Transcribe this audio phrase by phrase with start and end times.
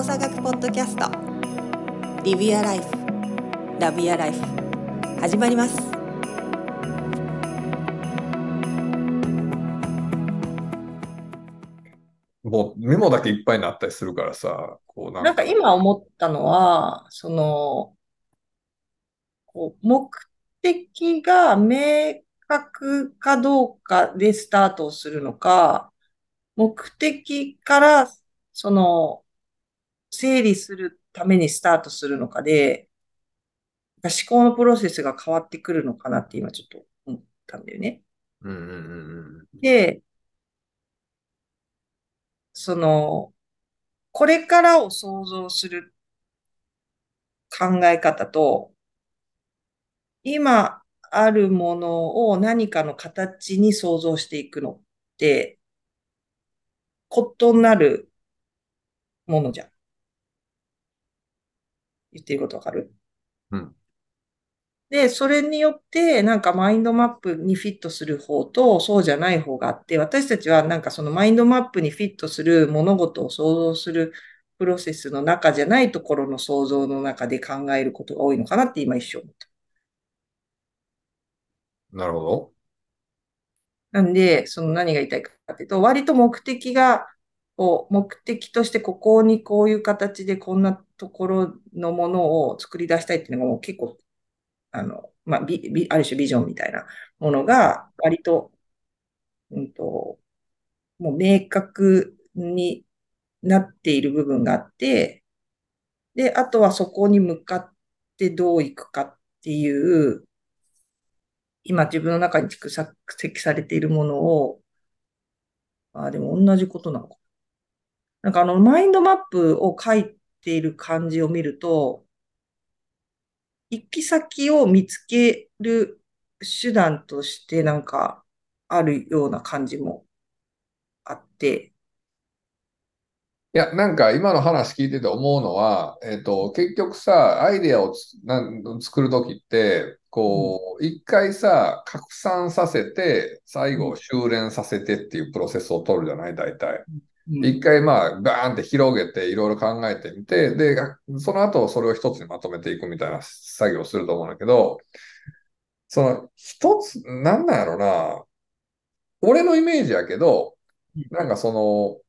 [0.00, 1.04] 動作学ポッドキャスト
[2.22, 2.88] Live Your Life
[3.80, 4.40] Love Your Life
[5.20, 5.76] 始まります。
[12.42, 17.94] もうメモだけいっぱいになったりするからさ、こうなんなんか今思ったのは、その、
[19.44, 20.10] こう目
[20.62, 25.92] 的が明確かどうかでスタートをするのか、
[26.56, 28.08] 目的から
[28.54, 29.24] その
[30.10, 32.88] 整理するためにスタートするのかで、
[34.02, 38.02] 思考のプロセスが変わってくるのかなって今ちょっと思ったんだよね。
[38.42, 39.60] うんうんうんうん。
[39.60, 40.02] で、
[42.52, 43.32] その、
[44.12, 45.94] これからを想像する
[47.50, 48.72] 考え方と、
[50.22, 54.80] 今あるものを何かの形に想像していくのっ
[55.18, 55.58] て、
[57.10, 58.10] 異なる
[59.26, 59.70] ものじゃん。
[62.12, 62.92] 言ってることわかる？
[63.50, 63.76] うん。
[64.88, 74.12] で、それによって、なんかマインドマップにフィットする方と、そうじゃない方があって、私たちはなんかそのマインドマップにフィットする物事を想像する
[74.58, 79.48] プロセスの中じゃないところの想像の中で考えることが多いのかなって今一瞬思った。
[81.92, 82.52] なるほど。
[83.92, 87.06] なんで、その何が言いたいかっていうと、割と目的が、
[87.60, 93.98] こう、目的としてここにこういう形でこんなところのものを作り出したいっていうのがもう結構、
[94.72, 96.86] あの、まあ、ビ、ビ、ある種ビジョンみたいな
[97.18, 98.52] ものが割と、
[99.50, 100.18] うんと、
[100.98, 102.86] もう明確に
[103.42, 105.24] なっている部分があって、
[106.14, 107.72] で、あとはそこに向かっ
[108.18, 110.24] てどういくかっていう、
[111.64, 112.68] 今自分の中に蓄
[113.16, 114.60] 積されているものを、
[115.92, 117.19] あ、でも同じことなのか。
[118.22, 122.04] なんかあの、マインドマップを書いている感じを見ると、
[123.70, 126.00] 行き先を見つける
[126.62, 128.24] 手段としてなんか
[128.68, 130.06] あるような感じも
[131.04, 131.72] あって、
[133.52, 146.86] いや、なんか今の話聞いてて思うのは、えっと、結局さ、アイデアをつなん作るときって、こう、一回さ、拡散させて、最後修練させてっていうプロセスを取るじゃない、大体。
[146.88, 150.76] うん一回まあ、バーンって広げていろいろ考えてみて、で、
[151.18, 154.78] その後それを一つにまとめていくみたいな作業をすると思うんだけど、
[155.88, 158.24] その一つ、なんなんやろな、
[159.22, 160.54] 俺のイメージやけど、
[161.10, 162.00] なんかその、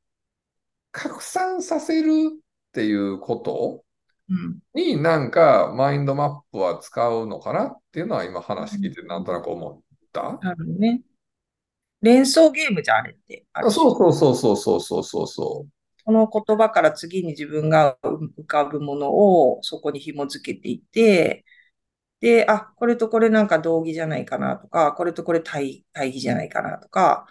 [0.91, 2.39] 拡散させるっ
[2.73, 3.83] ていうこと
[4.29, 9.79] うんになんかマインドマップは使うのかなっていうのは今話聞いてなんとなく思っ
[10.11, 10.37] た？
[10.41, 11.01] なるね。
[12.01, 13.45] 連想ゲームじゃん、あれって。
[13.69, 15.65] そうそうそうそうそうそうそうそ
[16.03, 21.45] この言葉から次に自分が浮かぶものをそこに紐付けていって、
[22.19, 27.27] で、あ、これとこれなんか同義じゃないかなとか、これとこれ対、対義じゃないかなとか、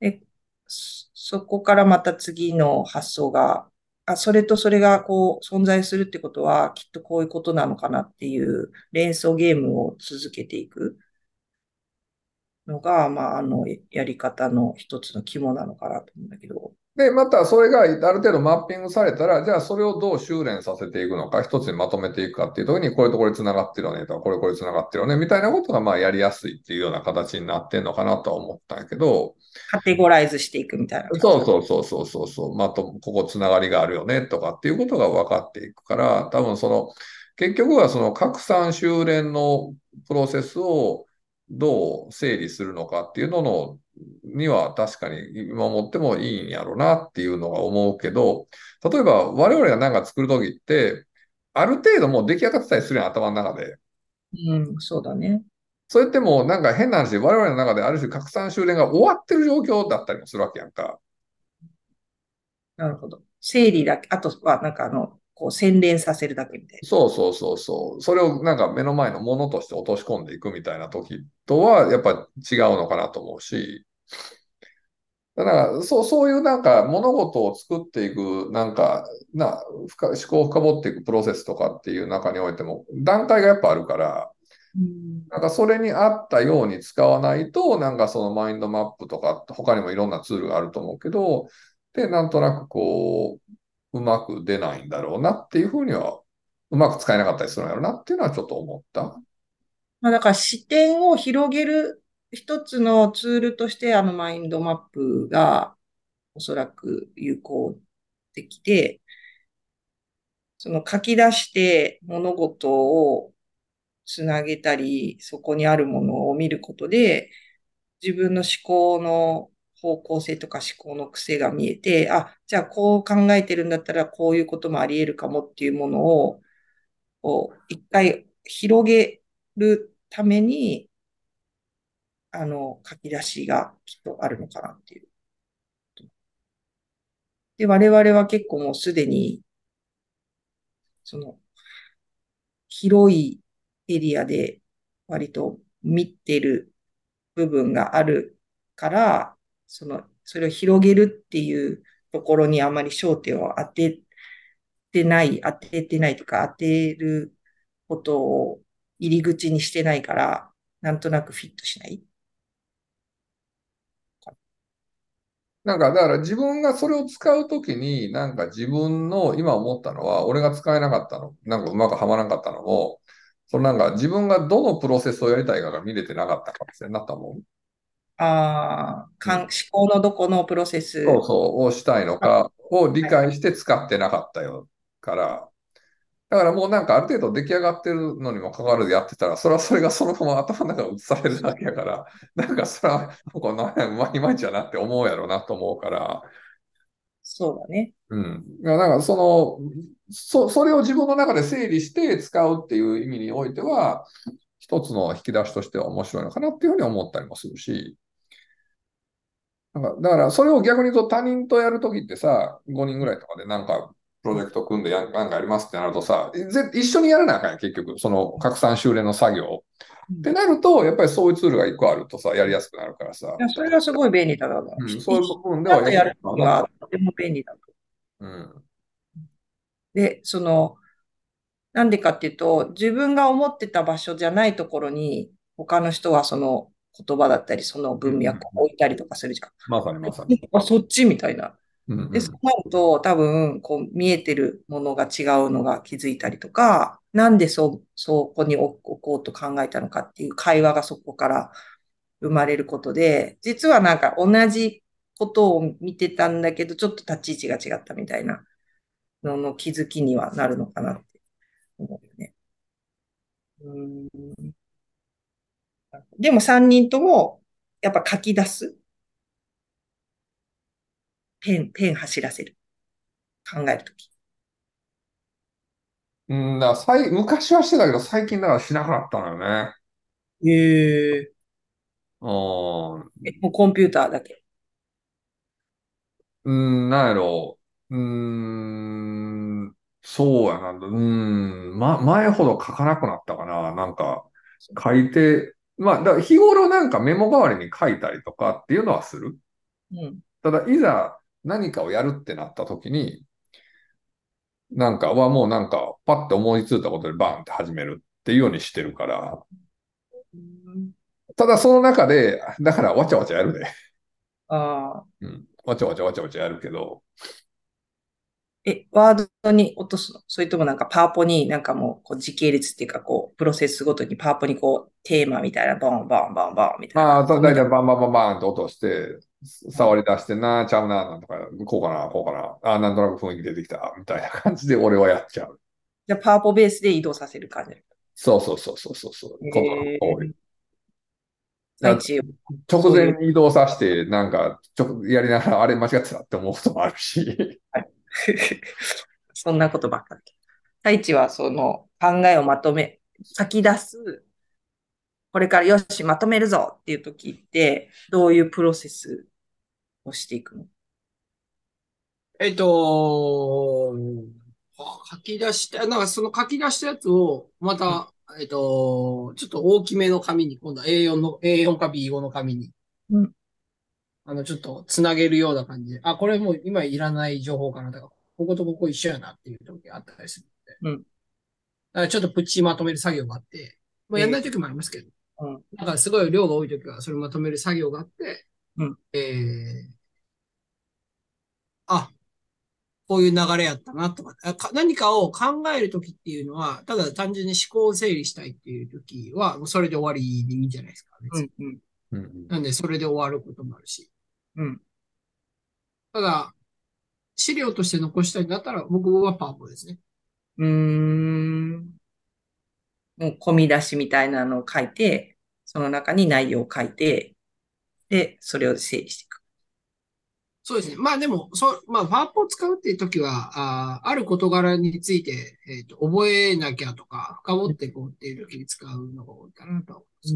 [0.00, 0.22] で、
[0.66, 3.70] そそこからまた次の発想が、
[4.06, 10.98] あ、それとそれがこう存在するってことはきっとこういうことなのかなっていう連想ゲームを続けていく
[12.66, 16.72] のが、まあ、あの、やり方の一つの肝なのかなと思うんだけど。
[16.72, 16.98] う。
[16.98, 29.34] で、またそれがある程度マッピングされたら、じゃあそれをどう修練させていくのか、一つにまとめていくかっていうときに、これとこれ繋がってるよねとか、これこれ繋がってるよねみたいなことがまあやりやすいっていうような形になってんのかなとは思ったんやけど、
[29.70, 31.08] カテゴライズしていくみたいな。
[31.20, 36.92] そうそうそうそうそうそう、まあ、と、ここつながりがあるよねとかっていうことが分かっていくから、多分その、
[37.36, 39.74] 結局はその拡散修練の
[40.06, 41.06] プロセスを
[41.50, 43.78] どう整理するのかっていうのの、
[44.24, 48.48] には確かに今思ってもいいんやろうなっていうのが思うけど、
[48.90, 51.06] 例えば我々が何か作るときって、
[51.52, 53.76] ある程度もう出来上がってたりするやん、頭の中で。
[54.32, 55.44] うん、そうだね。
[55.88, 60.98] それってもうなんか変な話で我々の中である種拡散修練が終わってる状況だったりもするわけやんか。
[62.76, 63.22] なるほど。
[63.40, 68.02] 整理だけ、あとはなんかあの、こう洗練させるだけみたいそうそうそうそう。
[68.02, 73.84] それをなんか目の前のものとして落とし込んでいくみたいな時とはやっぱ違うのかなと思うし。
[75.36, 84.30] だから、そう、そういうなんか物事を作っていく、なんか、な、深思考を深掘っていくプロセスとかっていう中においても段階がやっぱあるから、
[84.76, 84.80] な。
[84.80, 85.26] うん。
[85.28, 91.48] なんかそれに合ったように使わないと、なんかそのマインドマップとか、他にもいろんなツールがあると思うけど、
[91.94, 93.52] で、なんとなくこう、
[93.94, 96.20] うまく出ないんだろうなっていうふうには、
[96.70, 99.02] うまく使えなかったりするんだろうなっていうのはちょっと思った。
[100.00, 102.02] まあだから視点を広げる
[102.32, 105.76] 一つのツールとしてあのマインドマップが
[106.34, 107.78] おそらく有効
[108.34, 109.00] 的で、
[110.58, 113.32] その書き出して物事を
[114.06, 117.30] つなげたり、そこにあるものを見ることで、
[118.02, 119.50] 自分の思考の
[119.84, 126.40] 方向性とか思考の癖が見えて、あ、じゃあこう考えてるんだったらこういうこともあり得るかもっていうものを、
[127.22, 129.22] こう、一回広げ
[129.56, 130.90] るために、
[132.32, 135.08] あの、書き出しがきっとあるのかなっていう。
[137.56, 139.42] で、我々は結構もうすでに、
[141.04, 141.38] その、
[142.68, 143.40] 広い
[143.88, 144.60] エリアで
[145.06, 146.74] 割と見てる
[147.34, 148.38] 部分がある
[148.76, 149.33] から、
[149.74, 151.82] その、それを広げるっていう
[152.12, 154.00] ところにあまり焦点を当て
[154.92, 157.34] てない、当ててないとか、当てる
[157.88, 158.62] ことを
[159.00, 162.02] 入り口にしてないから、なんとなくフィットしない。
[165.64, 173.00] なんか、だから自分がそれを使うときに、なんか自分の今思ったのは、俺が使えなかったの、なんかうまくはまらなかったのも、
[173.46, 177.42] そのなんか自分がどのプロセスをやりたいかが見れてなかったかもしれんなと思う。
[178.16, 181.04] ああ、かん思考のどこのプロセス。
[181.04, 184.68] そうそう、をしたいのかを理解して使ってなかったよ
[185.00, 185.48] から。
[186.30, 192.98] だからもうなんかある程度出来上がってるのにもかかわらずやってたら、それはそれがそのまま頭の中に移されるだけやから、なんかそれは、
[193.32, 196.22] なんかなんや、うまいまいちやなって思うやろうなと思うから、
[197.22, 197.92] そうだね。
[198.10, 198.44] うん。
[198.62, 199.70] いや、なんかその、
[200.10, 204.04] そ、それを自分の中で整理して使うっていう意味においては、
[204.58, 207.96] 一つの引き出しとしては面白いのかなっていうふうに思ったりもするし、
[209.74, 213.92] なんか、だからそれを逆に言うと他人とやるときってさ、5人ぐらいとかでなんか、
[214.22, 217.98] プロジェクト組んでやんなんかやりますってなるとさ、ぜ一緒にやらなあかんやん、結局。
[217.98, 219.64] その拡散修練の作業。
[220.18, 223.42] ってなると、やっぱりそういうツールが一個あるとさ、やりやすくなるからさい。
[223.42, 224.60] や、それはすごい便利だな。
[224.60, 227.58] うん、そういう部分ではやるるのがとても便利だと。
[228.20, 228.64] うん。
[229.92, 230.76] で、その、
[231.72, 236.70] なんでかっていうと、自分が思ってた場所じゃないところに、他の人はその
[237.06, 239.50] 言葉だったり、その文脈を置いたりとかするじゃん。
[239.68, 240.40] まさにまさに。
[240.52, 241.56] あ、そっちみたいな。
[241.88, 251.52] うんうんで、そうなると、多分、こう、見えてるものが違うのが気づいたりとか、なんでそう、そこに置こうと考えたのかっていう会話がそこから
[252.20, 254.82] 生まれることで、実はなんか同じ
[255.18, 258.44] ことを見てたんだけど、ちょっと立ち位置が違ったみたいな
[259.22, 261.13] のの気づきにはなるのかなって
[266.24, 267.42] でも3人とも、
[267.82, 268.78] やっぱ書き出す。
[271.38, 272.56] ペン、ペン走らせる。
[273.50, 274.10] 考えるとき。
[276.28, 279.74] うん、ださい昔はしてたけど、最近だからしなくなったのよね。
[280.44, 281.32] へえ。
[282.20, 283.12] うん。
[283.26, 284.44] え、もうコンピューターだけ？
[286.44, 287.58] うん、なんやろ
[287.90, 287.96] う。
[287.96, 288.00] うー
[289.70, 290.70] ん、そうやな。
[290.70, 293.74] うん、ま、前ほど書かなくなったかな。
[293.74, 294.28] なんか、
[294.82, 299.36] 書いて、まあ、だから日頃なんかメモ代わりに書いたりとかっていうのはする。
[299.92, 300.20] うん。
[300.42, 303.24] ただ、いざ何かをやるってなった時に、
[304.70, 309.42] なんかはもうなんか、パッて思いついたことでバーンって始めるっていうようにしてるから、
[311.36, 313.66] ただその中で、だからわちゃわちゃやるで。
[314.48, 315.04] ああ。
[315.20, 315.44] うん。
[315.64, 317.02] わちゃわちゃわちゃわちゃやるけど、
[318.66, 320.22] え、ワードに落とすの？
[320.26, 327.08] それともなんかパワポになんかもうこう時系列っていうかこう、プロセスごとにパワポにこう、テーマみたいな、ボンボンボンボンみたいな。
[327.10, 329.18] まあ、ただいたいバンバンバンバンと落として、
[329.70, 335.60] 触り出してな、ちゃうな、なんとか、こうかな、こうかな、あなんとなく雰囲気出てきた、みたいな感じで俺はやっちゃう。
[336.06, 337.76] じゃあパワポベースで移動させる感じ。
[338.14, 339.30] そうそうそうそうそうそう。
[339.50, 340.32] ことが多い。
[341.76, 342.20] 最中。
[342.70, 347.60] 直前に移動させて、なんか、ちょ、やりながら、あれ間違ってたって思うこともあるし。
[349.34, 350.20] そんなことばっかり。
[350.82, 354.24] 太一はその考えをまとめ、書き出す、
[355.32, 359.26] これからよし、まとめるぞっていう時って、どういうプロセス
[360.04, 360.66] をしていくの？
[362.40, 363.94] えっと、
[364.78, 372.72] あ書き出した、なんかその書き出したやつを、また、えっと、ちょっと大きめの紙に、今度は A4 の、A4 か B5 の紙に、
[373.10, 373.32] うん
[374.26, 380.46] あの、ちょっとつなげるような感じで、あ、これもう今いらない情報かなとか、こことここ一緒やなっていう時があったりする
[380.82, 381.02] ので、うん。
[381.02, 383.78] だからちょっとプチまとめる作業があって、
[384.08, 385.62] まあ、やんない時もありますけど、うん。
[385.76, 388.46] だからすごい量が多い時は、それまとめる作業があって、
[388.78, 388.98] うん。
[389.12, 389.94] えー、
[391.86, 392.10] あ、
[393.06, 401.18] こういう流れやったなとか、あか何かを考えるときっていうのは、ただ単純に思考を整理したいっていうときは、もうそれで終わりでいいんじゃないですか。
[401.20, 401.50] 別に。
[401.58, 401.78] うん、
[402.12, 402.48] うん、うん。
[402.48, 404.10] なんで、それで終わることもあるし。
[404.56, 404.80] うん。
[406.12, 406.54] ただ、
[407.36, 410.00] 資料として残したいんだったら、僕はパワポですね。
[410.58, 411.96] うーん。
[413.16, 417.34] もう、込み出しみたいなのを書いて、その中に内容を書いて、
[418.08, 419.42] で、それを整理していく。
[420.66, 420.96] そうですね。
[420.96, 423.50] まあでも、そう、まあ、パワポを使うっていう時は、
[423.98, 430.28] あーある事柄について、えっと、覚えなきゃとか、深掘っていこうっていう時に使うのが多いかなとは思いま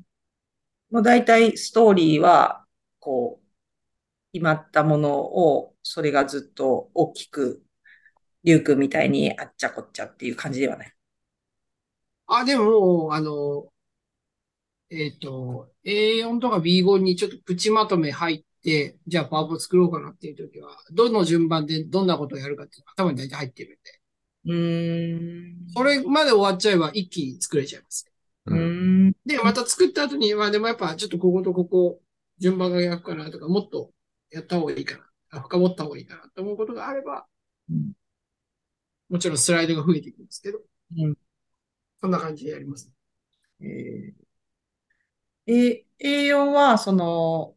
[0.00, 0.04] す。
[0.90, 2.63] もう大体ストーリーは、
[3.04, 3.46] こう、
[4.32, 7.64] 決まったものを、それがずっと大きく、
[8.44, 10.94] リュウ君みたいにあっちゃこっちゃっていう感じではない？
[12.26, 13.72] あ、でも、あの、
[14.90, 24.00] えっと、A4 とか B5 にちょっとプチまとめ入って、じゃあパワポ作ろうかなっていう時は、どの順番でどんなことをやるかっていうのが頭に大体入ってるんで、
[24.46, 25.74] うーん。
[25.76, 28.06] それまで終わっちゃえば一気に作れちゃいます。
[28.46, 29.14] うーん。
[29.26, 32.00] で、また作った後に、まあでもやっぱちょっとこことここ、
[32.38, 33.92] 順番が逆かなとか、もっと
[34.30, 37.26] やった方がいいかな、あ深掘った方がいいかなと思うことがあれば、
[37.70, 37.92] うん
[39.10, 40.60] もちろんスライドが増えていくんですけど、
[40.96, 41.14] うん
[42.00, 42.90] そんな感じでやります。
[43.60, 47.54] えー、え A4 は、その、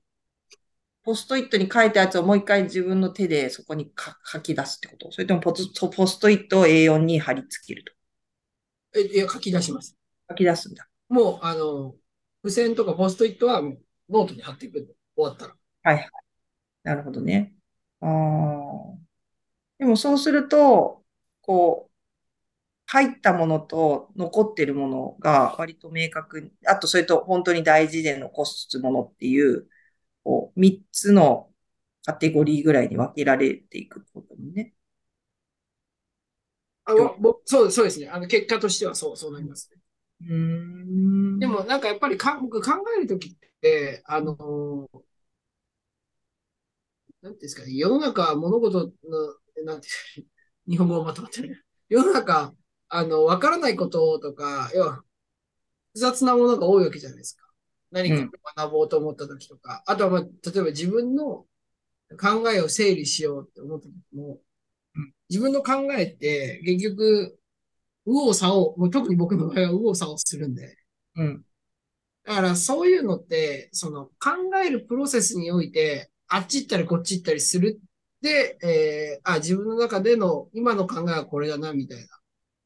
[1.04, 5.12] ポストイットに書いたやつをもう一回自分の手でそこにか書き出すってこと？
[5.12, 7.86] それともポスポストイットを A4 に貼り付ける
[8.94, 9.00] と？
[9.00, 9.98] え、いや、書き出します。
[10.30, 10.88] 書き出すんだ。
[11.10, 11.96] もう、あの、
[12.44, 15.56] 付箋とかポストイットはもうノートに貼っていく終わったら。
[15.84, 16.10] はいはい。
[16.84, 17.54] なるほどね。
[18.02, 18.98] ああ。
[19.80, 21.04] でもそうすると、
[21.42, 21.92] こう、
[22.88, 29.68] 入ったものと残ってるものが割と明確に、あとそれと本当に大事で残すものっていう、
[30.24, 31.52] こう、三つの
[32.06, 34.74] カテゴリーぐらいに分けられていくこともね。
[36.86, 36.94] あ
[37.46, 38.08] そうそうですね。
[38.08, 39.70] あの、結果としてはそう、そうなります。
[41.40, 44.36] でも、なんかやっぱりか、僕考えるときって、あの、
[47.22, 50.30] なんていうんですかね、世の中、物事の、なんていうか、
[50.68, 51.66] 日本語をまとまってる。
[51.90, 52.54] 世の中、
[52.90, 54.96] あの、わからないこととか、要は、
[55.94, 57.48] 複雑なものが多いわけじゃないですか。
[57.92, 61.46] 何か学ぼうと思ったときとか、あとは、まあ、例えば自分の
[62.20, 64.40] 考えを整理しようって思ったときも
[64.96, 67.40] うん、自分の考えって、結局、
[68.08, 70.78] 右往左往、もう特に僕の場合は右往左往するんで、
[71.16, 71.46] うん。
[72.24, 77.80] だからそういうのって、その考えるプロセスにおいて、あっち行ったりこっち行ったりする
[78.22, 82.08] で、えー、あ、自分の中での今の考えはこれだな、みたいな、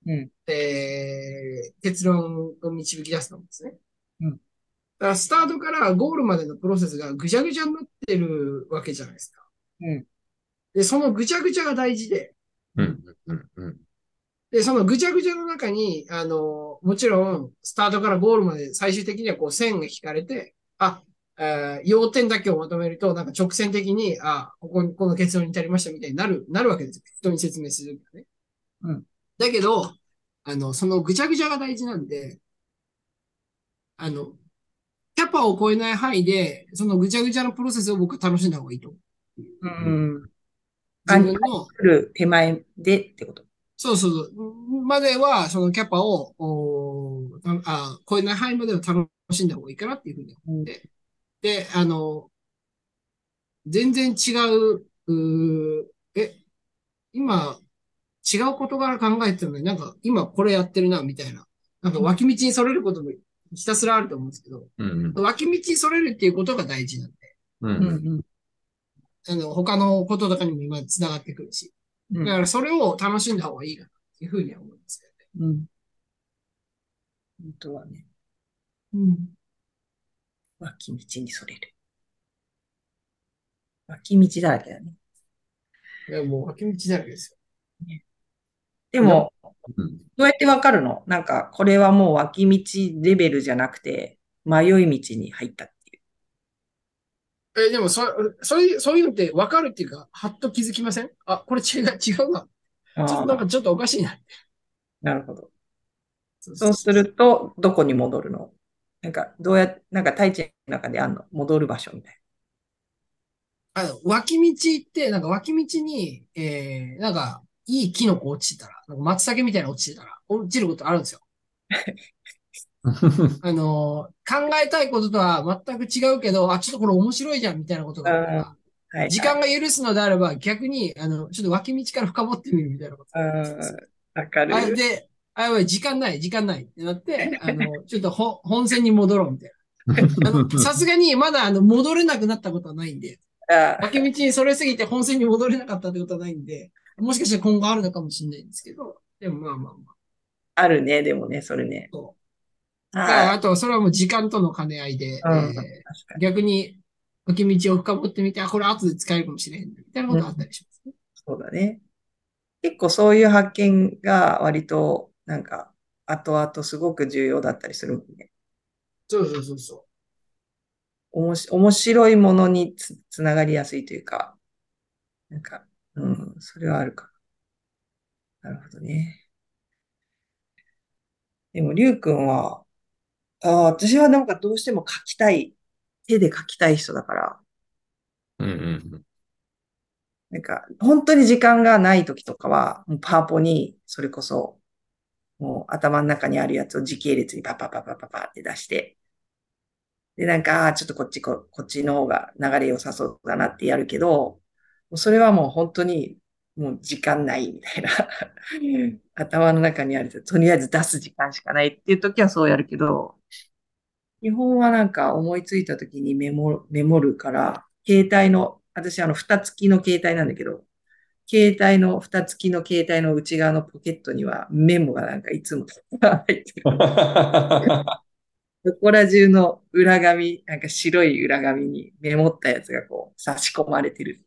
[0.08, 0.32] うん。
[0.48, 3.78] えー、結論を導き出すのですね。
[4.22, 4.42] うん
[5.02, 9.44] だからスタートからゴールまでのプロセスがぐちゃぐちゃになってるわけじゃないですか。
[9.82, 10.06] うん。
[10.76, 12.36] で、そのぐちゃぐちゃが大事で、
[12.76, 13.78] うん、うん、うん。
[14.52, 21.04] で、そのぐちゃぐちゃの中に、あの、もちろん、スタートからゴールまで最終的にはこう線が引かれて、あ、
[21.40, 27.04] えー要点だけをまとめると、なんか直線的に、あ、ここに、この結論に至りましたみたいになる、なるわけですよ。
[27.20, 28.26] 人に説明するからね。
[28.84, 29.04] うん。
[29.38, 29.94] だけど、
[30.44, 32.40] あの、そのぐちゃぐちゃが大事なんで、
[33.98, 34.34] あの、
[35.16, 38.98] キャパを超えない範囲で、そのぐちゃぐちゃのプロセスを僕は楽しんだ方がいいと思
[39.38, 39.68] う。
[39.68, 40.32] うん。
[41.08, 43.44] 自分の、来る手前でってこと？
[43.84, 44.84] そうそうそう。
[44.84, 50.88] までは、そのキャパを、おーあ、超えない範囲までは楽しんだ方がいいかなっていうふうに思って。
[51.42, 52.30] で、あの、
[53.66, 56.36] 全然違う、うーえ、
[57.12, 57.58] 今、
[58.32, 61.48] 違う事柄考えてるのになんか今これやってるな、みたいな。
[61.82, 63.10] なんか脇道にそれることも
[63.56, 67.18] ひたすらあると思うんですけど、うん、脇道にそれるっていうことが大事なんで、
[67.62, 67.72] うん。
[67.72, 68.22] うんうん。
[69.28, 71.74] あの、他のこととかにも今繋がってくるし。
[72.14, 75.08] うんだからそれを楽しんだ方がいいかなっていうふうには思いますけ
[75.40, 75.54] どね。
[75.54, 75.66] うん。
[77.42, 78.06] 本当はね。
[78.94, 79.18] うん。
[80.60, 81.74] 脇道にそれる。
[83.88, 84.94] 脇道だらけだね。
[86.10, 87.98] いや、もう脇道だらけですよ。
[88.92, 91.04] でも、うんどうやってわかるの？
[91.08, 95.71] なんか、これはもう脇道レベルじゃなくて、迷い道に入った。
[97.58, 98.02] え、でも、そ、
[98.42, 101.10] そういう、そういうのって分かるっていうか、はっと気づきません？
[101.26, 102.48] あ、これ違う、違うな。
[102.96, 104.18] あちょっとなんかちょっとおかしいな。
[105.02, 105.50] なるほど。
[106.40, 108.52] そそうすると、どこに戻るの？
[109.02, 111.26] なんか、どうや、なんか、大地の中であんの？
[111.32, 112.22] 戻る場所みたい
[113.74, 114.54] あの、脇道
[114.88, 121.20] って、なんか脇道に、えー、なんか、いいキノコ落ちてたら、なんか松茸みたいなの落ちてたら、落ちることあるんですよ。
[122.84, 128.58] あの、考えたいこととは全く違うけど、あ、ちょっとこれ面白いじゃん、みたいなことがあるから、な。
[128.90, 129.10] はい。
[129.10, 133.20] 時間が許すのであれば、逆に、あの、ちょっと脇道から深掘ってみるみたいなこと。
[134.20, 134.76] わかあ、る。
[134.76, 139.52] で、あ、やばい、時間ない、時間ないってなって、あの、ちょっとほ本線に戻ろうみたい
[140.22, 140.30] な。
[140.30, 143.20] あの、 さすがにまだあの、戻れなくなったことはないんで、
[143.50, 149.96] あ脇道にそれすぎて本線に戻れなかったってことはないんで、もしかしたら今後あるのかもしれないんですけど、でもまあまあまあ。
[150.56, 151.90] あるね、でもね、それね。
[151.92, 152.21] そう。
[152.94, 156.20] ああと、それはもう時間との兼ね合いで、うんえー。
[156.20, 156.78] 逆に、
[157.26, 159.70] 脇道を深掘ってみて、あ、これ後で使えるかもしれへん。
[159.70, 160.94] みたいなことあったりしますね。
[161.14, 161.82] そうだね。
[162.62, 165.72] 結構そういう発見が割と、なんか、
[166.06, 168.32] 後々すごく重要だったりするもんね。
[169.08, 169.86] そうそうそうそ
[171.12, 174.38] おもし、面白いものにつ、つながりやすいというか、
[175.30, 177.12] なんか、うん、それはあるか。
[178.42, 179.28] なるほどね。
[181.54, 182.64] でも、りゅうくんは、
[183.42, 185.54] ああ、私はなんかどうしても書きたい、
[186.08, 187.40] 手で書きたい人だから、
[188.40, 188.54] うんう
[188.98, 189.06] ん
[190.30, 194.60] なんか、本当に時間がない時とかは、もうパワポに、それこそ、
[195.40, 198.98] もう頭の中にあるやつを時系列にパパパパパパって出して、
[200.18, 204.42] で、なんか、ちょっとこっちこ、こっちの方が流れ良さそうだなってやるけど、
[204.96, 206.18] それはもう本当に、
[206.56, 207.90] もう時間ないみたいな。
[209.16, 213.16] 頭の中にあると、とりあえず出す時間しかないっていう時はそうやるけど、
[214.22, 220.64] 基本はなんか思いついた時にメモ、メモるから、携帯の、私あの、蓋付きの携帯なんだけど、
[221.28, 225.66] 携帯の、蓋付きの携帯の内側のポケットにはメモがなんかいつも
[226.02, 226.64] 入ってる。
[228.66, 234.22] そこら中の裏紙、なんか白い裏紙にメモったやつがこう差し込まれてる。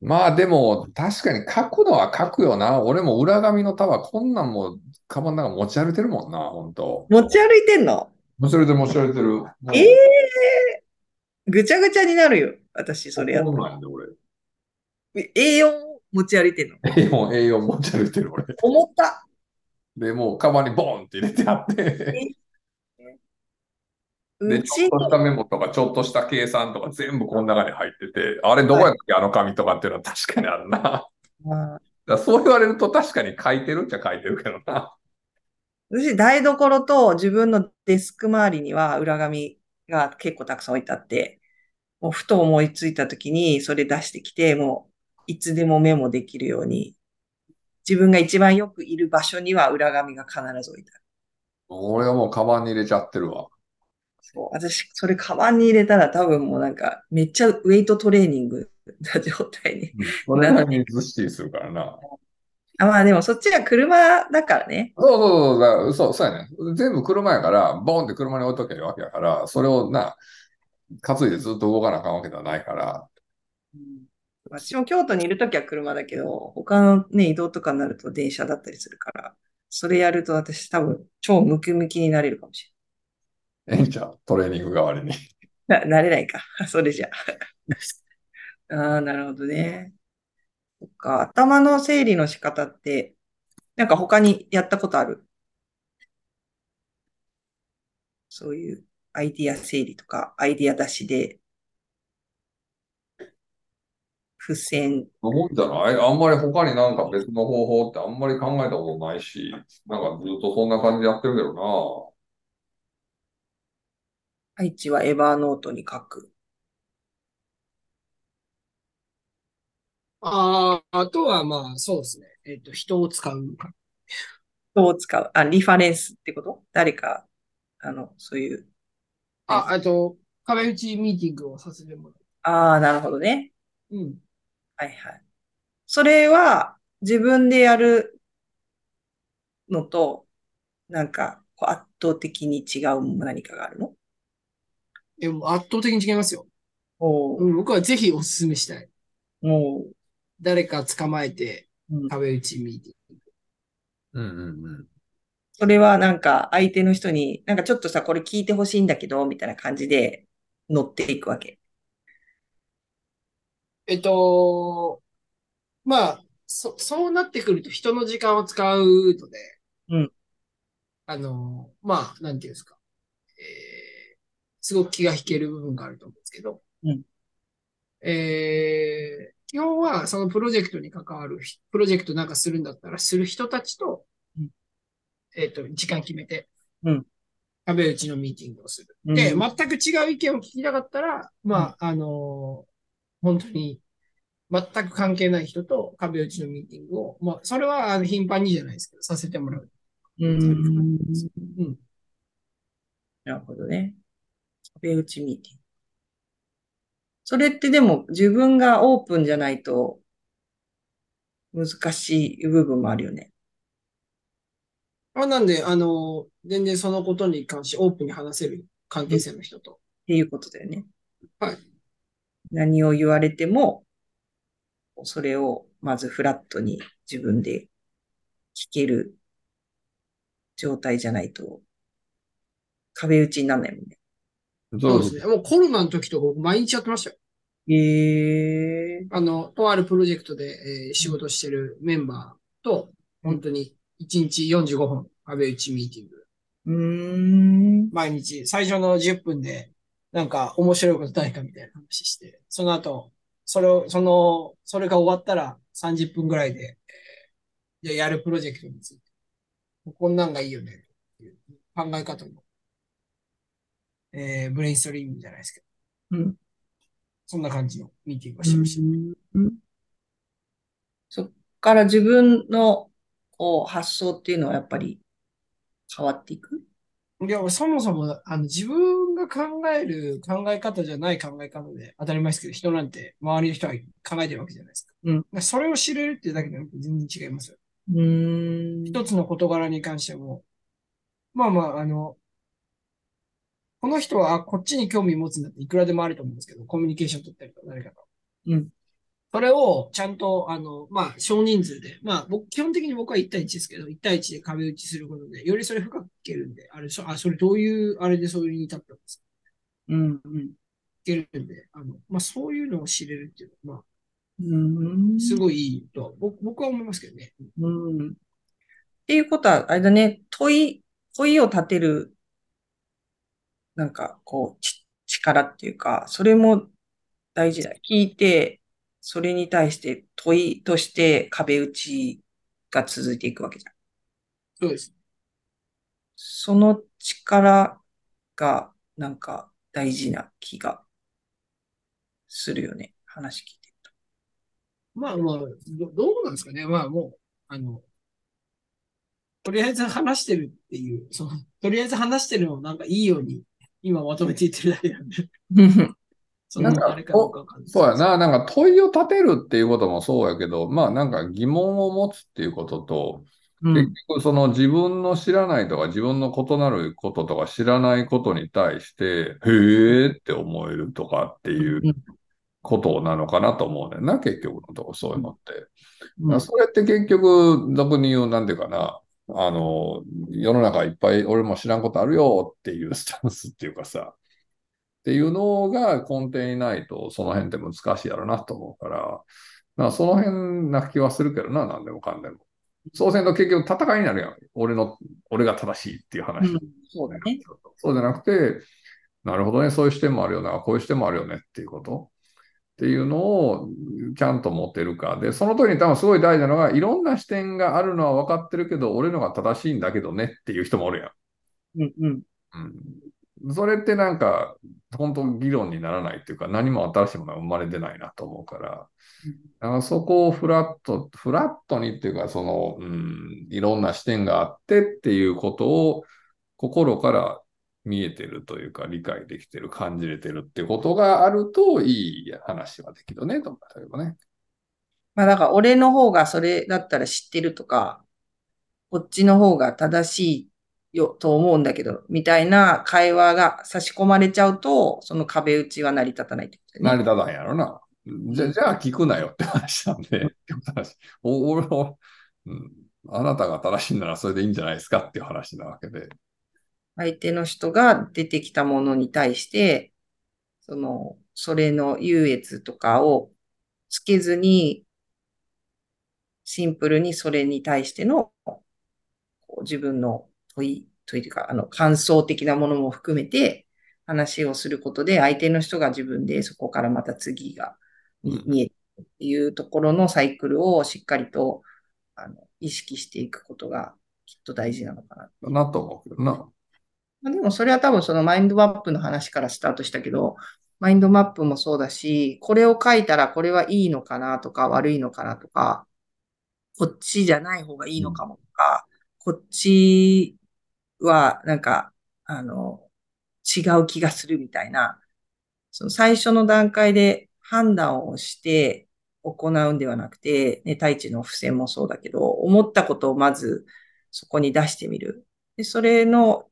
[0.00, 2.80] まあでも、確かに書くのは書くよな。
[2.80, 4.78] 俺も裏紙の束、こんなんも、
[5.08, 7.06] カバンの中持ち歩いてるもんな、本当。
[7.10, 8.10] 持ち歩いてんの？
[8.38, 9.42] 持ち歩いてる、持ち歩いてる。
[9.72, 10.82] ええ
[11.48, 12.54] ぐちゃぐちゃになるよ。
[12.74, 14.06] 私、それやっそうたなんやで俺。
[14.06, 14.12] ら。
[15.34, 15.72] A4
[16.12, 18.44] 持ち歩いてんの？A4、A4 持ち歩いてる、俺。
[18.62, 19.26] 思った。
[19.96, 22.36] で、もう、カバンにボーンって入れてあって。
[24.46, 31.08] で、うちちょっとしたメモとか、ちょっとした計算とか、全部この中に入ってて、あれどこやったっけ、あの紙とかっていうのは確かにあるな。
[32.06, 34.94] だそう言われると確かに書いてるっちゃ書いてるけどな。
[35.90, 39.58] 私、台所と自分のデスク周りには裏紙
[39.88, 41.40] が結構たくさん置いてあって、
[42.00, 46.96] もうふと思いついた時にそれ出してきて、もういつでもメモできるように、
[47.88, 51.02] 自分が一番よくいる場所には裏紙が必ず置いてある。
[51.70, 53.48] 俺はもうカバンに入れちゃってるわ。
[54.34, 58.70] そう、私、それカバンに入れたら多分もうなんか、めっちゃウェイトトレーニング
[59.14, 59.92] な状態に。
[60.26, 61.98] それなりにずっしりするからな。
[62.80, 64.92] あ、まあでもそっちは車だからね。
[64.96, 66.48] そうそうそうそう、そうやね。
[66.76, 70.16] 全部車やから、ボンって車に置いとけばいいわけやから、それをな、
[71.02, 73.08] 担いでずっと動かなあかんわけではないから。
[74.50, 79.34] 私も京都にいるときは車だけど、他のね、移動とかになると電車だったりするから、
[79.68, 82.72] それやると私多分超ムキムキになれるかもし
[83.70, 85.12] ええんちゃうトレーニング代わりに。
[85.66, 86.42] な、なれないか。
[86.68, 87.10] それじゃ。
[88.70, 89.94] ああ、なるほどね。
[90.80, 93.14] そっか、頭の整理の仕方って、
[93.76, 95.26] なんか他にやったことある？
[98.30, 101.40] そういうアイディア整理とか、アイディア出しで、
[104.38, 105.94] 付箋、思うんじゃない？
[106.00, 109.52] あんまり他になんか別の方法ってあんまり考えたことないし、
[109.86, 111.62] なんかずっとそんな感じでやってるけどな。
[114.60, 116.32] 愛知はエバーノートに書く。
[120.20, 122.26] ああ、あとはまあ、そうですね。
[122.44, 123.72] えっと、人を使うか。
[124.74, 125.30] 人を使う。
[125.34, 126.62] あ、リファレンスってこと？
[126.72, 127.26] 誰か、
[127.80, 128.66] あの、そういう。
[129.46, 133.52] あ、あと、壁打ちミーティングをさせてもらああ、なるほどね。
[133.90, 133.98] う。
[133.98, 134.14] うん。
[134.76, 135.24] はいはい。
[135.86, 138.20] それは自分でやる
[139.70, 140.26] のと、
[140.88, 143.94] なんか、こう圧倒的に違う何かがあるの？
[145.20, 146.46] え、もう圧倒的に違いますよ。
[146.98, 148.88] おうん、僕はぜひお勧めしたい。
[149.42, 149.48] お
[150.40, 153.16] 誰か捕まえてうん壁打ちミーティン
[154.12, 154.20] グ。
[154.20, 154.88] うんうんうん。
[155.54, 160.26] それはなんか相手の人に、なんかちょっとさ、これ聞いてほしいんだけど、みたいな感じで
[160.70, 161.58] 乗っていくわけ。
[163.86, 165.02] えっと、
[165.84, 170.12] まあ、そ、そうなってくると人の時間を使うとね、うん。
[171.06, 172.77] あの、まあ、なんていうんですか。
[174.68, 177.02] えー、すごく気が引ける部分があると思うんですけど、うん。
[178.02, 184.04] えー、基本はそのプロジェクトに関わるひ、プロジェクトなんかするんだったら、する人たちと、
[184.38, 184.48] うん
[185.36, 186.48] えっと、時間決めて、
[186.84, 187.06] うん。
[187.64, 188.96] 壁打ちのミーティングをする。
[189.06, 192.66] うんで、全く違う意見を聞きたかったら、まあ、あの
[193.20, 193.80] 本当に、
[194.50, 199.70] 全く関係ない人と壁打ちのミーティングを、まあ、それはあの頻繁にじゃないですけど、させてもらう。
[200.20, 201.76] うん。
[203.24, 203.94] なるほどね。
[204.80, 205.62] 壁打ちミーティング。
[207.24, 210.00] それってでも自分がオープンじゃないと
[211.52, 213.32] 難しい部分もあるよね。
[215.14, 219.72] あ、なんで、あの、全然そのことに関してオープンに話せる関係性の人と。
[219.72, 220.84] っていうことだよね。
[221.40, 221.58] はい。
[222.50, 223.84] 何を言われても、
[225.04, 227.68] それをまずフラットに自分で
[228.56, 229.16] 聞ける
[230.56, 231.60] 状態じゃないと、
[232.94, 233.97] 壁打ちにならないもんね。
[234.80, 235.24] そうですね。
[235.26, 237.16] もうコロナの時とか僕毎日やってましたよ。
[237.68, 240.44] へえあの、とあるプロジェクトで、
[240.88, 246.16] えー仕事してるメンバーと、本当に1日45分、壁打ちミーティング。
[246.66, 246.74] うー
[247.86, 247.90] ん。
[247.90, 249.72] 毎日、最初の10分で、
[250.12, 253.12] なんか面白いことないかみたいな話して、その後、
[253.44, 256.98] それを、その、それが終わったら30分ぐらいで、えー
[257.82, 259.02] じゃあやるプロジェクトについて、
[259.98, 260.72] こんなんがいいよね、
[261.14, 261.38] っていう
[261.76, 262.42] 考え方の、
[264.12, 266.34] えーブレインストリーミングじゃないですけど、うん。
[267.26, 268.82] そんな感じのミーティングをしてました。
[269.34, 269.52] うん
[271.10, 272.90] そっから自分の
[273.36, 275.00] こう発想っていうのはやっぱり
[275.96, 276.62] 変わっていく？
[277.26, 283.72] いや、そもそも、あの、自分が考える考え方じゃない考え方で、当たり前ですけど、人なんて、周りの人は
[284.08, 284.92] 考えてるわけじゃないですか。
[285.02, 287.56] うんそれを知れるっていうだけで全然違いますよ。
[287.92, 288.84] うーん。
[288.84, 290.44] 一つの事柄に関しても、
[291.34, 292.16] まあまあ、あの、
[293.80, 297.96] この人は、あこっちに興味持つんだっていくらでもあると思うんですけど、コミュニケーション取ったりとか、誰かと。
[298.46, 298.68] うん。
[299.30, 309.24] それを、ちゃんと、あの、まあ、少人数で、まあ、僕、基本的に僕は1対1ですけど、1対1で壁打ちすることで、よりそれ深く聞けるんで、あれ、そあ、それどういう、あれでそういうに至ったんですか？
[309.88, 310.20] うん。
[310.24, 310.40] うん。
[310.40, 310.48] 聞
[311.04, 313.84] けるんで、あの、まあ、そういうのを知れるっていうのは、ま
[314.40, 315.20] あ、ん。
[315.20, 317.32] すごいいいと、僕、僕は思いますけどね。
[317.60, 318.08] うん。
[318.10, 318.12] っ
[319.06, 320.84] ていうことは、あれだね、問い、
[321.16, 322.14] 問いを立てる、
[323.78, 326.66] なんか、こう、ち力っていうか、それも
[327.32, 327.70] 大事だ。
[327.88, 328.60] 聞いて、
[329.00, 332.20] それに対して問いとして壁打ち
[332.72, 333.74] が続いていくわけじゃん。
[334.60, 334.92] そうです。
[336.16, 337.80] その力
[338.34, 340.84] が、なんか、大事な気が
[342.26, 342.94] するよね。
[343.06, 343.92] 話聞いてると。
[344.94, 346.66] まあまあ、どどうなんですかね。
[346.66, 347.80] まあもう、あの、
[349.42, 351.30] とりあえず話してるっていう、その、
[351.62, 353.44] とりあえず話してるのをなんかいいように、
[353.82, 355.28] 今まとめていってるだけなんで、
[356.48, 357.14] そのなんか
[357.66, 358.18] そうやな。
[358.18, 363.24] なんか問いを立てるっていうこともそうやけど、まあなんか疑問を持つっていうことと、
[363.62, 363.74] うん。
[363.74, 371.94] 結局その自分の知らないとか自分の異なることとか知らないことに対して、へーって思えるとかっていううん。
[372.60, 375.66] ことなのかなと思うねんな、結局のところそういうのって。
[376.20, 376.40] うん。
[376.40, 389.22] それって結局、俗に言う、なんていうかな、あの、世の中いっぱい俺も知らんことあるよっていう スタンスっていうかさ、っていうのが根底にないと、その辺って難しいやろなと思うから、
[389.76, 392.38] まあその辺な気はするけどな、なんでもかんでも。
[392.94, 394.36] そうせんと結局戦いになるやん。
[394.54, 394.96] 俺の、
[395.30, 396.52] 俺が正しいっていう話。
[396.52, 396.60] うん
[396.90, 397.38] そうだね。
[397.76, 398.64] そうじゃなくて、
[399.24, 402.10] なるほどね、そういう視点もあるよな、こういう視点もあるよねっていうこと。
[402.78, 403.68] っていうのを
[404.16, 405.18] ちゃんと持てるか。
[405.20, 411.10] で、その時に多分すごい大事なのが、いろんな視点があるのは分かってるけど、俺のが正しいんだけどねっていう人もおるやん。
[411.82, 412.22] うんうん。
[413.44, 413.52] うん。
[413.52, 414.56] それってなんか、
[414.96, 418.86] 本当議論にならないっていうか、何も新しいものが生まれてないなと思うから、
[419.58, 426.04] だからそこをフラット、フラットにっていうか、その、うん、いろんな視点があってっていうことを
[426.56, 427.40] 心から
[427.88, 434.16] 見えてるというか、理解できてる、感じれてるってことがあるといい話はできるね、と思ったけどね。
[435.14, 438.04] まあだから俺の方がそれだったら知ってるとか、
[438.90, 440.50] こっちの方が正し
[440.92, 446.84] いよと思うんだけど、みたいな会話が差し込まれちゃうと、その壁打ちは成り立たないってことね。
[446.84, 447.80] 成り立たんやろな。
[448.32, 450.28] じゃ、じゃあ聞くなよって話なんで、
[451.22, 451.94] お俺は、
[452.46, 452.72] うん、
[453.10, 456.08] あなたが正しいならそれでいいんじゃないですかっていう話なわけで。
[456.98, 459.92] 相手の人が出てきたものに対して、
[460.60, 463.30] その、それの優越とかを
[463.88, 464.84] つけずに、
[466.44, 468.64] シンプルにそれに対しての、こ
[469.58, 473.66] う自分の問い、問いというか、あの、感想的なものも含めて
[474.06, 477.76] 話をすることで、相手の人が自分でそこからまた次が
[478.22, 481.62] 見えるっていうところのサイクルをしっかりと、
[482.16, 483.94] あの、意識していくことが
[484.26, 486.50] きっと大事なのかななと思うけどな。
[487.22, 490.36] までもそれは多分そのマインドマップの話からスタートしたけど、
[490.80, 495.86] マインドマップもそうだし、これを書いたらこれはいいのかなとか悪いのかなとか、
[496.78, 498.86] こっちじゃない方がいいのかもとか、
[499.18, 500.36] こっち
[501.00, 501.92] はなんか、
[502.24, 502.88] あの、
[503.44, 505.00] 違う気がするみたいな、
[505.72, 508.88] その最初の段階で判断をして、
[509.22, 513.66] 行うんではなくて、ね、太一の付箋もそうだけど、思ったことをまず
[514.10, 515.26] そこに出してみる。
[515.56, 516.47] で、それの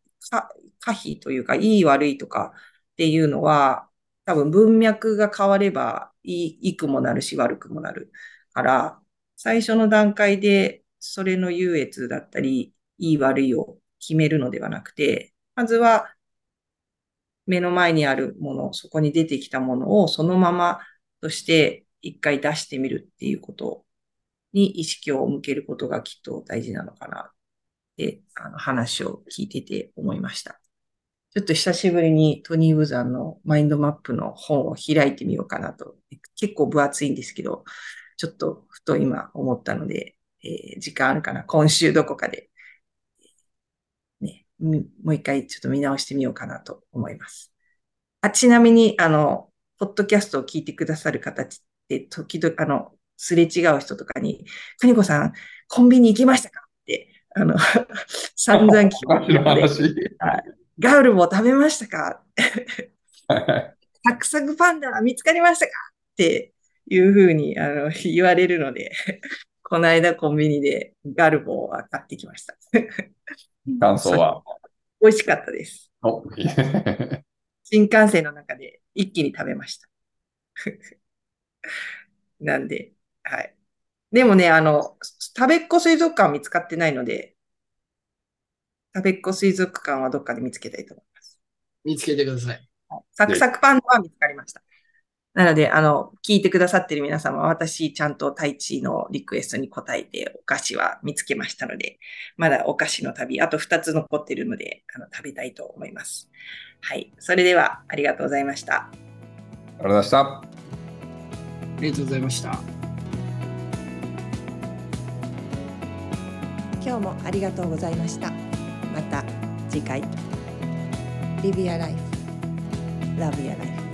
[0.81, 2.53] 可否というか、いい悪いとか
[2.93, 3.89] っていうのは、
[4.25, 8.13] 多分文脈が変わればいい、いくもなるし悪くもなる
[8.53, 9.03] から、
[9.37, 16.15] 最初の段階でそれの優越だったり、いい悪いを決めるのではなくて、まずは
[17.47, 20.81] 目の前にあるもの、そこに出てきたものをそのまま
[21.21, 23.85] として一回出してみるっていうこと
[24.55, 27.33] に意識を向けることがきっと大事なのかな。
[28.35, 30.61] あの話を聞いてて思いました。
[31.35, 35.97] ちょっと久しぶりにトニー・ブザンのマインドマップの本を開いてみようかなと。
[36.35, 37.65] 結構分厚いんですけど、
[38.17, 41.45] ちょっとふと今思ったので、えー、時間あるかな？
[41.45, 42.51] 今週どこかで、
[44.21, 44.81] ね、も
[45.13, 47.53] う一回ちょっと見直してみようかなと思います。
[48.21, 51.47] あ、ちなみに、あの、ポッドキャストを聞いてくださる方っ
[51.89, 54.47] て、時々、あの、すれ違う人とかに、
[54.79, 55.33] かにこさん、
[55.69, 56.66] コンビニ行きましたか、
[57.39, 57.55] あの、
[58.35, 59.63] 散々聞くので、
[60.19, 60.43] はい
[60.79, 62.23] ガウルも食べましたか？
[64.05, 65.73] サクサクパンダ見つかりましたか？
[66.13, 66.53] って
[66.87, 68.93] いうふうにあの言われるので、
[69.63, 72.57] この間コンビニでガルボは買ってきました。
[73.81, 74.43] 感想は？
[75.01, 75.91] 美味しかったです。
[77.65, 79.89] 新幹線の中で一気に食べました。
[82.41, 83.56] なんで、はい。
[84.13, 87.37] でもね、あの、食べっ子水族館見つかってないので、
[88.95, 91.41] 食べっ子水族館はどっかで見つけたいと思います。
[91.85, 92.69] 見つけてください。
[93.13, 94.63] サクサクパンダは見つかりました。
[95.35, 101.99] なので、あの、聞いてくださっている皆様、私、ちゃんと太一のリクエストに答えて、お菓子は見つけましたので、
[102.39, 106.31] まだお菓子の旅、あと2つ残っているので、あの食べたいと思います。
[106.81, 107.13] はい。
[107.19, 108.89] それでは、ありがとうございました。
[108.89, 108.91] あ
[109.79, 110.43] りがとうございました。
[111.77, 112.76] ありがとうございました。
[116.87, 118.31] 今日もありがとうございました。
[118.95, 119.25] また
[119.69, 120.01] 次回
[121.43, 121.99] Live your life
[123.19, 123.86] Love your life